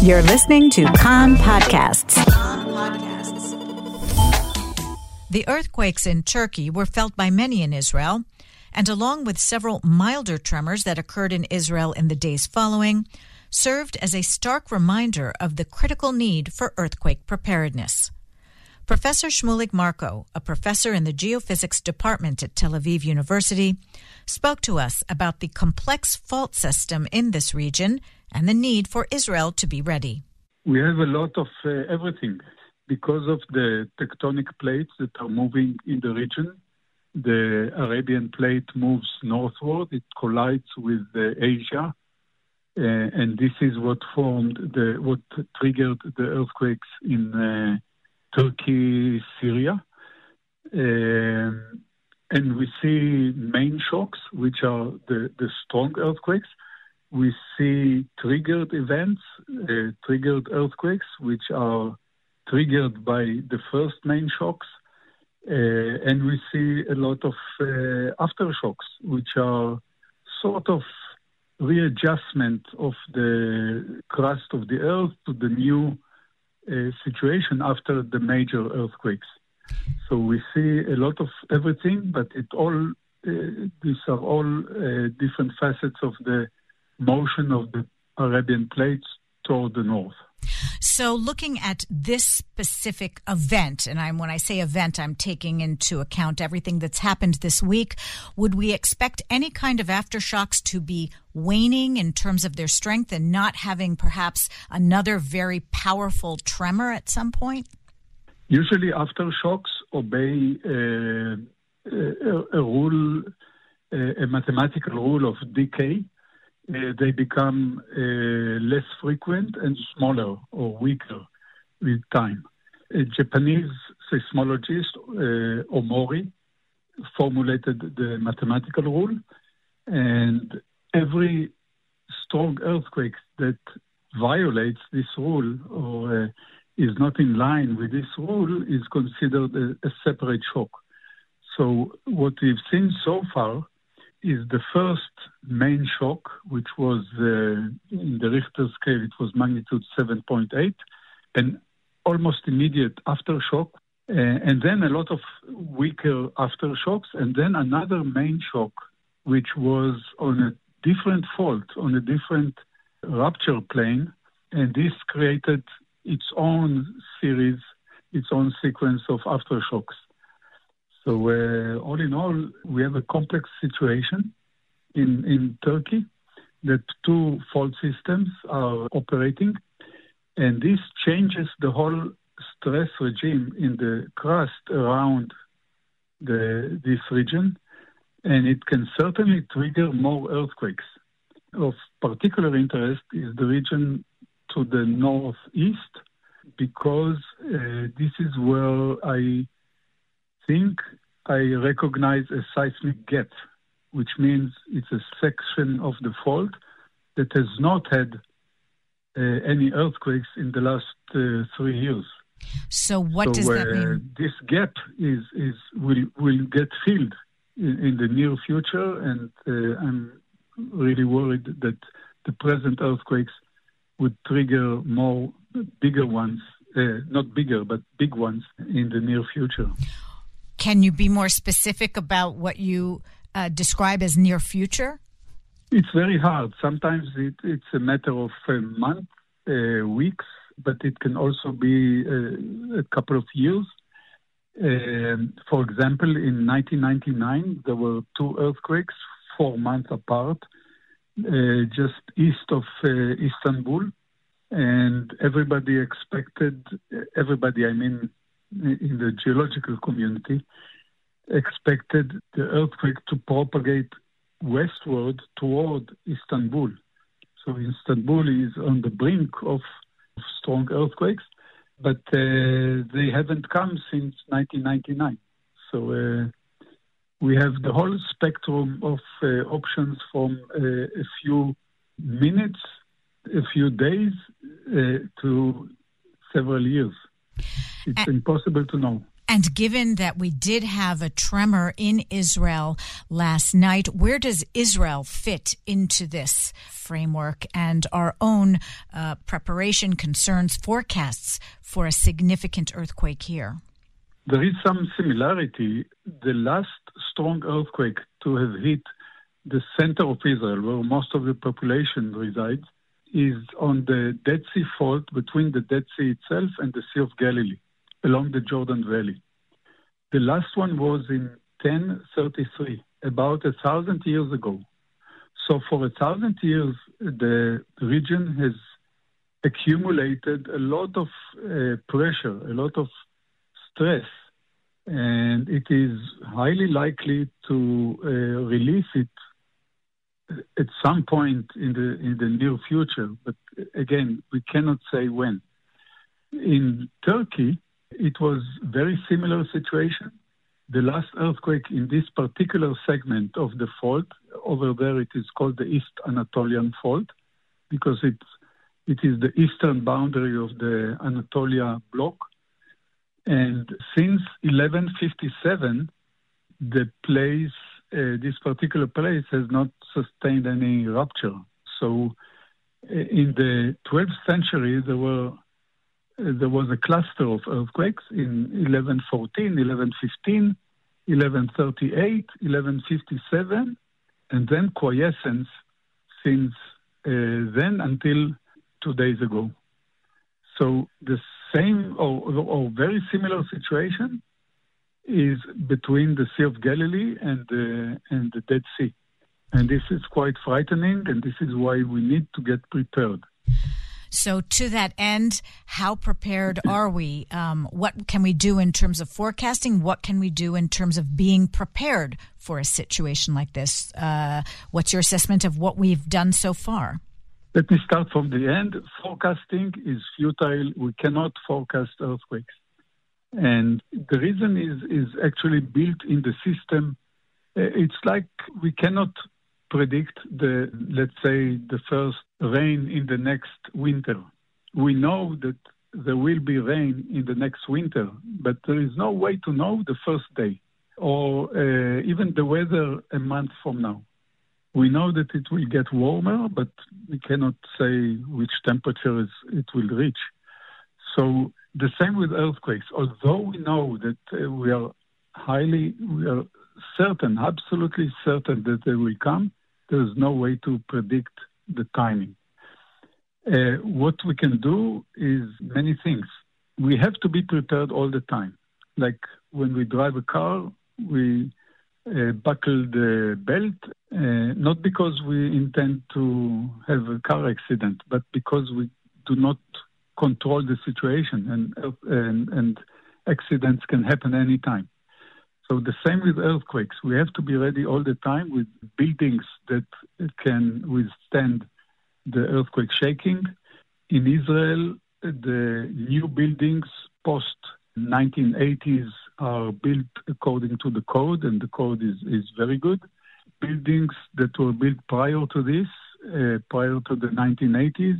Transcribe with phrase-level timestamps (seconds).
[0.00, 2.14] You're listening to Kan Podcasts.
[5.28, 8.22] The earthquakes in Turkey were felt by many in Israel,
[8.72, 13.08] and along with several milder tremors that occurred in Israel in the days following,
[13.50, 18.12] served as a stark reminder of the critical need for earthquake preparedness.
[18.88, 23.76] Professor Shmulik Marco, a professor in the geophysics department at Tel Aviv University,
[24.24, 28.00] spoke to us about the complex fault system in this region
[28.32, 30.22] and the need for Israel to be ready.
[30.64, 32.40] We have a lot of uh, everything
[32.86, 36.56] because of the tectonic plates that are moving in the region.
[37.14, 41.92] The Arabian plate moves northward, it collides with uh, Asia,
[42.78, 42.80] uh,
[43.20, 45.20] and this is what formed the what
[45.60, 47.76] triggered the earthquakes in uh,
[48.36, 49.82] Turkey, Syria.
[50.72, 51.82] Um,
[52.30, 56.48] and we see main shocks, which are the, strong earthquakes.
[57.10, 61.96] We see triggered events, uh, triggered earthquakes, which are
[62.48, 64.66] triggered by the first main shocks.
[65.50, 65.54] Uh,
[66.04, 69.78] and we see a lot of uh, aftershocks, which are
[70.42, 70.82] sort of
[71.60, 75.96] readjustment of the crust of the earth to the new
[77.04, 79.26] situation after the major earthquakes.
[80.08, 82.92] So we see a lot of everything, but it all
[83.26, 83.30] uh,
[83.82, 86.48] these are all uh, different facets of the
[86.98, 87.84] motion of the
[88.16, 89.06] Arabian plates
[89.44, 90.14] toward the north.
[90.80, 96.00] So, looking at this specific event, and I'm, when I say event, I'm taking into
[96.00, 97.96] account everything that's happened this week.
[98.36, 103.12] Would we expect any kind of aftershocks to be waning in terms of their strength
[103.12, 107.68] and not having perhaps another very powerful tremor at some point?
[108.48, 111.36] Usually, aftershocks obey uh,
[111.90, 113.22] a, a, rule,
[113.92, 116.17] uh, a mathematical rule of decay uh,
[116.68, 121.20] they become uh, less frequent and smaller or weaker
[121.80, 122.44] with time.
[122.92, 123.70] A Japanese
[124.10, 126.30] seismologist, uh, Omori,
[127.16, 129.16] formulated the mathematical rule,
[129.86, 130.60] and
[130.94, 131.50] every
[132.24, 133.58] strong earthquake that
[134.18, 136.26] violates this rule or uh,
[136.76, 140.70] is not in line with this rule is considered a, a separate shock.
[141.56, 143.66] So, what we've seen so far
[144.22, 145.00] is the first
[145.46, 147.22] main shock, which was uh,
[147.90, 150.74] in the Richter scale, it was magnitude 7.8,
[151.34, 151.58] and
[152.04, 153.70] almost immediate aftershock,
[154.10, 154.14] uh,
[154.48, 155.20] and then a lot of
[155.52, 158.72] weaker aftershocks, and then another main shock,
[159.24, 160.52] which was on a
[160.82, 162.54] different fault, on a different
[163.04, 164.12] rupture plane,
[164.52, 165.62] and this created
[166.04, 167.58] its own series,
[168.12, 169.94] its own sequence of aftershocks.
[171.08, 174.34] So uh, all in all, we have a complex situation
[174.94, 176.04] in, in Turkey
[176.64, 179.54] that two fault systems are operating,
[180.36, 182.10] and this changes the whole
[182.52, 185.32] stress regime in the crust around
[186.20, 187.56] this region,
[188.24, 190.84] and it can certainly trigger more earthquakes.
[191.54, 194.04] Of particular interest is the region
[194.52, 195.94] to the northeast,
[196.58, 199.46] because uh, this is where I
[200.48, 200.80] think
[201.26, 201.38] I
[201.70, 203.28] recognize a seismic gap,
[203.92, 206.50] which means it's a section of the fault
[207.16, 208.14] that has not had
[209.16, 212.06] uh, any earthquakes in the last uh, three years.
[212.70, 213.88] So what so, does that mean?
[213.88, 217.14] Uh, this gap is is will will get filled
[217.56, 220.20] in, in the near future, and uh, I'm
[220.56, 221.78] really worried that
[222.26, 223.32] the present earthquakes
[223.98, 225.32] would trigger more
[225.80, 226.40] bigger ones,
[226.76, 229.70] uh, not bigger but big ones in the near future.
[230.58, 233.02] Can you be more specific about what you
[233.34, 235.00] uh, describe as near future?
[235.70, 236.52] It's very hard.
[236.60, 239.08] Sometimes it, it's a matter of a month,
[239.48, 240.24] uh, weeks,
[240.62, 243.66] but it can also be uh, a couple of years.
[244.60, 248.94] Um, for example, in 1999, there were two earthquakes,
[249.36, 250.38] four months apart,
[251.20, 253.90] uh, just east of uh, Istanbul.
[254.50, 256.64] And everybody expected,
[257.16, 258.10] everybody, I mean,
[258.52, 260.44] in the geological community
[261.30, 263.92] expected the earthquake to propagate
[264.42, 266.70] westward toward Istanbul.
[267.44, 269.60] So Istanbul is on the brink of
[270.38, 271.24] strong earthquakes,
[271.80, 275.18] but uh, they haven't come since 1999.
[275.70, 276.28] So uh,
[277.20, 281.54] we have the whole spectrum of uh, options from uh, a few
[281.98, 282.60] minutes,
[283.26, 284.12] a few days,
[284.68, 285.68] uh, to
[286.32, 286.94] several years.
[287.88, 289.02] It's and, impossible to know.
[289.30, 292.78] And given that we did have a tremor in Israel
[293.10, 298.58] last night, where does Israel fit into this framework and our own
[298.92, 303.58] uh, preparation concerns, forecasts for a significant earthquake here?
[304.26, 305.86] There is some similarity.
[306.22, 306.68] The last
[307.12, 308.82] strong earthquake to have hit
[309.44, 312.64] the center of Israel, where most of the population resides,
[313.14, 317.16] is on the Dead Sea fault between the Dead Sea itself and the Sea of
[317.18, 317.58] Galilee,
[318.04, 319.20] along the Jordan Valley.
[320.12, 321.30] The last one was in
[321.62, 324.60] 1033, about a thousand years ago.
[325.46, 328.52] So for a thousand years, the region has
[329.44, 332.88] accumulated a lot of uh, pressure, a lot of
[333.70, 334.04] stress,
[334.86, 339.08] and it is highly likely to uh, release it
[340.58, 343.10] at some point in the in the near future.
[343.24, 343.36] But
[343.74, 345.40] again, we cannot say when.
[346.32, 347.58] In Turkey,
[347.90, 350.12] it was very similar situation.
[350.70, 354.06] The last earthquake in this particular segment of the fault,
[354.44, 357.06] over there it is called the East Anatolian Fault,
[357.70, 358.26] because it's
[358.86, 362.16] it is the eastern boundary of the Anatolia block.
[363.26, 365.90] And since 1157,
[366.60, 367.52] the place,
[367.92, 371.36] uh, this particular place, has not sustained any rupture.
[371.78, 372.14] So,
[372.90, 375.32] uh, in the 12th century, there were
[376.18, 380.56] there was a cluster of earthquakes in 1114, 1115,
[381.06, 383.76] 1138, 1157,
[384.30, 385.48] and then quiescence
[386.24, 386.52] since
[387.06, 388.34] uh, then until
[388.82, 389.50] two days ago.
[390.58, 391.18] So the
[391.54, 394.20] same or, or, very similar situation
[395.06, 398.92] is between the Sea of Galilee and the, and the Dead Sea.
[399.52, 403.22] And this is quite frightening, and this is why we need to get prepared.
[404.10, 407.26] So, to that end, how prepared are we?
[407.30, 409.82] Um, what can we do in terms of forecasting?
[409.82, 413.92] What can we do in terms of being prepared for a situation like this?
[413.94, 417.00] Uh, what's your assessment of what we've done so far?
[417.54, 418.76] Let me start from the end.
[419.02, 420.72] Forecasting is futile.
[420.76, 422.54] We cannot forecast earthquakes.
[423.32, 426.96] And the reason is, is actually built in the system.
[427.56, 428.26] Uh, it's like
[428.62, 429.10] we cannot
[429.70, 434.18] predict the, let's say, the first rain in the next winter.
[434.74, 435.56] We know that
[435.92, 439.82] there will be rain in the next winter, but there is no way to know
[439.86, 440.60] the first day
[440.96, 444.02] or uh, even the weather a month from now.
[444.74, 446.68] We know that it will get warmer, but
[447.08, 450.18] we cannot say which temperatures it will reach.
[451.16, 452.86] So the same with earthquakes.
[452.94, 454.90] Although we know that uh, we are
[455.32, 456.44] highly, we are
[456.96, 459.52] certain, absolutely certain that they will come,
[459.88, 461.32] there's no way to predict
[461.68, 462.36] the timing.
[463.46, 466.26] Uh, what we can do is many things.
[466.78, 468.56] We have to be prepared all the time.
[468.96, 469.20] Like
[469.50, 471.50] when we drive a car, we
[472.06, 478.22] uh, buckle the belt, uh, not because we intend to have a car accident, but
[478.32, 478.90] because we
[479.26, 479.58] do not
[480.18, 482.80] control the situation and, and, and
[483.26, 484.88] accidents can happen anytime.
[485.70, 486.96] So the same with earthquakes.
[487.04, 488.66] We have to be ready all the time with
[488.96, 489.84] buildings that
[490.42, 491.66] can withstand
[492.24, 493.42] the earthquake shaking.
[494.08, 496.86] In Israel, the new buildings
[497.22, 497.56] post
[497.98, 503.00] 1980s are built according to the code, and the code is, is very good.
[503.60, 505.88] Buildings that were built prior to this,
[506.26, 508.18] uh, prior to the 1980s,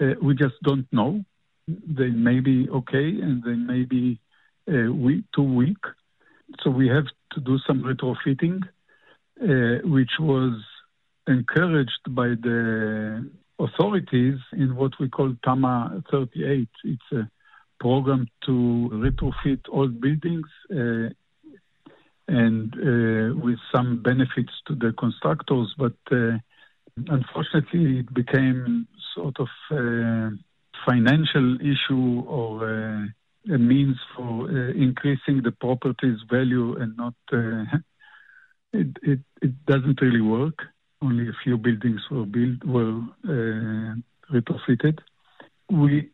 [0.00, 1.24] uh, we just don't know.
[1.66, 4.20] They may be okay, and they may be
[4.70, 5.78] uh, weak, too weak.
[6.62, 8.62] So we have to do some retrofitting,
[9.40, 10.60] uh, which was
[11.26, 16.68] encouraged by the authorities in what we call TAMA 38.
[16.84, 17.30] It's a
[17.80, 21.10] program to retrofit old buildings uh,
[22.28, 26.38] and uh, with some benefits to the constructors, but uh,
[27.08, 30.30] unfortunately it became sort of a
[30.86, 33.08] financial issue or
[33.46, 37.64] a means for uh, increasing the property's value and not uh,
[38.72, 40.58] it, it, it doesn't really work.
[41.00, 43.94] Only a few buildings were built were uh,
[44.32, 44.98] retrofitted.
[45.70, 46.10] We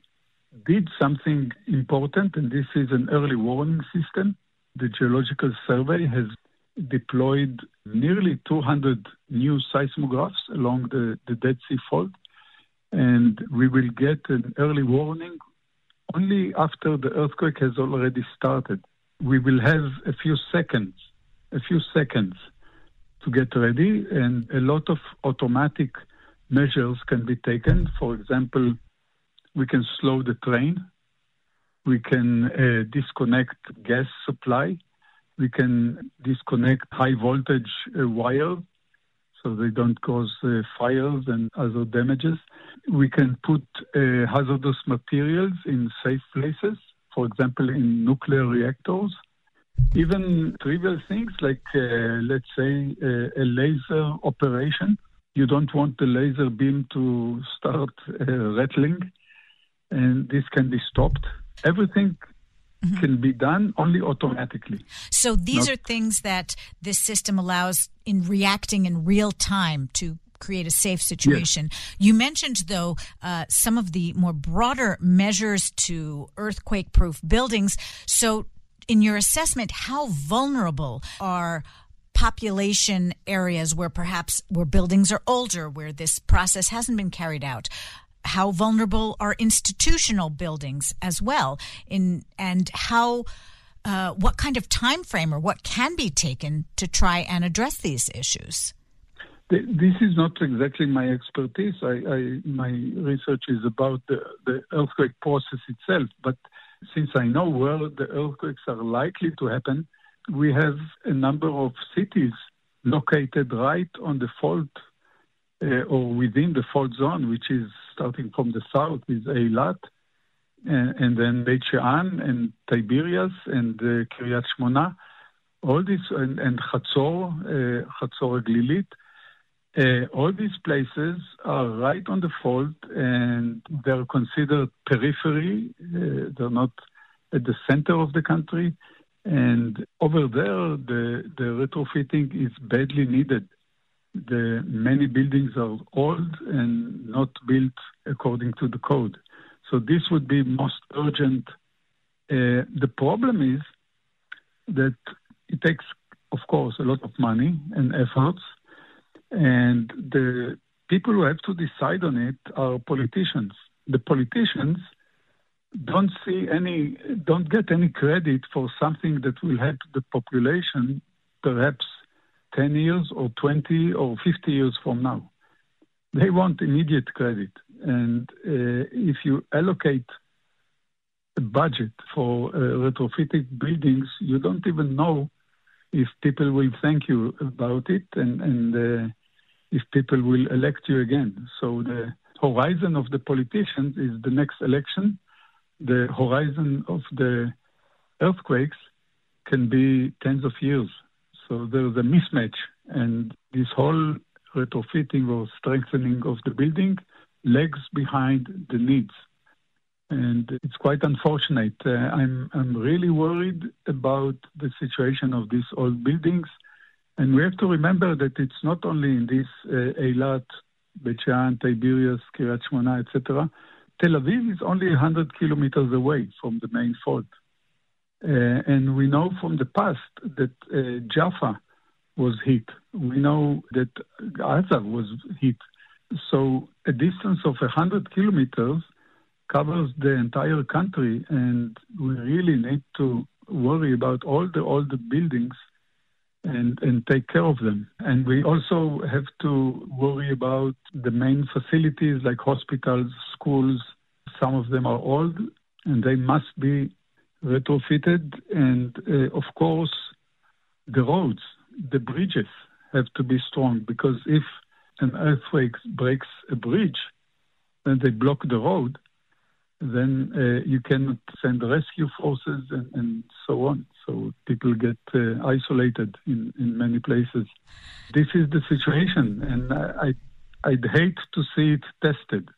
[0.66, 4.37] did something important, and this is an early warning system.
[4.76, 6.26] The Geological Survey has
[6.88, 12.11] deployed nearly 200 new seismographs along the, the Dead Sea Fault,
[12.93, 15.38] and we will get an early warning
[16.14, 18.85] only after the earthquake has already started.
[19.23, 20.94] We will have a few seconds,
[21.52, 22.35] a few seconds
[23.25, 25.90] to get ready, and a lot of automatic
[26.50, 27.88] measures can be taken.
[27.99, 28.75] For example,
[29.54, 30.85] we can slow the train
[31.87, 34.78] We can uh, disconnect gas supply.
[35.38, 38.59] We can disconnect high voltage uh, wires
[39.44, 42.38] so they don't cause uh, fires and other damages.
[42.90, 43.62] We can put
[43.94, 46.78] uh, hazardous materials in safe places,
[47.14, 49.14] for example, in nuclear reactors.
[49.94, 54.96] Even trivial things like, uh, let's say, uh, a laser operation.
[55.34, 59.12] You don't want the laser beam to start uh, rattling,
[59.90, 61.24] and this can be stopped.
[61.64, 62.16] Everything
[62.85, 63.00] Mm-hmm.
[63.00, 64.85] can be done only automatically.
[65.11, 70.19] So these Not, are things that this system allows in reacting in real time to
[70.38, 71.69] create a safe situation.
[71.71, 71.97] Yes.
[71.99, 77.76] You mentioned, though, uh, some of the more broader measures to earthquake proof buildings.
[78.07, 78.47] So,
[78.87, 81.64] in your assessment, how vulnerable are
[82.12, 87.69] population areas where perhaps where buildings are older, where this process hasn't been carried out?
[88.25, 93.25] How vulnerable are institutional buildings as well in and how
[93.85, 97.76] uh, what kind of time frame or what can be taken to try and address
[97.76, 98.73] these issues
[99.50, 101.75] this is not exactly my expertise.
[101.83, 106.09] I, I, my research is about the, the earthquake process itself.
[106.23, 106.37] But
[106.95, 109.87] since I know where the earthquakes are likely to happen,
[110.33, 112.33] we have a number of cities
[112.85, 114.69] located right on the fault
[115.88, 119.78] or within the fault zone, which is starting from the south is Eilat,
[120.66, 124.97] and, and then Beit She'an and Tiberias and uh, Kiryat Shmona,
[125.62, 128.87] all these, and, and Chatzor, uh, Chatzor Glilit.
[129.76, 135.75] Uh, all these places are right on the fault and they're considered periphery.
[135.80, 136.71] Uh, they're not
[137.33, 138.76] at the center of the country.
[139.25, 143.49] And over there, the, the retrofitting is badly needed
[144.14, 147.73] the many buildings are old and not built
[148.06, 149.16] according to the code.
[149.71, 151.49] So this would be most urgent.
[152.30, 153.61] Uh, the problem is
[154.75, 154.97] that
[155.49, 155.85] it takes,
[156.33, 158.40] of course, a lot of money and efforts,
[159.30, 163.52] and the people who have to decide on it are politicians.
[163.88, 164.78] The politicians
[165.85, 171.02] don't see any, don't get any credit for something that will help the population,
[171.42, 171.85] perhaps
[172.56, 175.30] 10 years or 20 or 50 years from now.
[176.12, 177.50] They want immediate credit.
[177.82, 180.08] And uh, if you allocate
[181.37, 185.30] a budget for uh, retrofitting buildings, you don't even know
[185.92, 189.12] if people will thank you about it and, and uh,
[189.70, 191.49] if people will elect you again.
[191.61, 195.18] So the horizon of the politicians is the next election.
[195.80, 197.52] The horizon of the
[198.20, 198.76] earthquakes
[199.46, 200.88] can be tens of years.
[201.48, 202.54] So there's a mismatch,
[202.88, 204.16] and this whole
[204.54, 206.98] retrofitting or strengthening of the building
[207.44, 209.12] lags behind the needs.
[210.10, 211.74] And it's quite unfortunate.
[211.84, 216.46] Uh, I'm, I'm really worried about the situation of these old buildings.
[217.18, 220.44] And we have to remember that it's not only in this uh, Eilat,
[221.02, 223.50] Beit She'an, Tiberias, Kiryat Shmona, etc.
[224.00, 227.26] Tel Aviv is only 100 kilometers away from the main fault.
[228.26, 231.61] Uh, and we know from the past that uh, Jaffa
[232.16, 232.64] was hit.
[232.93, 233.90] We know that
[234.33, 235.07] Gaza was
[235.40, 235.57] hit.
[236.31, 238.83] So a distance of 100 kilometers
[239.52, 244.97] covers the entire country, and we really need to worry about all the all the
[244.97, 245.54] buildings
[246.45, 247.88] and and take care of them.
[247.99, 253.83] And we also have to worry about the main facilities like hospitals, schools.
[254.40, 255.37] Some of them are old,
[255.85, 256.90] and they must be
[257.44, 259.94] retrofitted, and uh, of course,
[260.86, 261.42] the roads,
[261.90, 262.46] the bridges
[262.92, 264.42] have to be strong because if
[265.00, 266.98] an earthquake breaks a bridge,
[267.84, 268.96] then they block the road,
[269.80, 273.84] then uh, you cannot send rescue forces and, and, so on.
[274.06, 277.46] So people get uh, isolated in, in many places.
[278.14, 280.14] This is the situation, and I,
[280.64, 282.48] I'd hate to see it tested.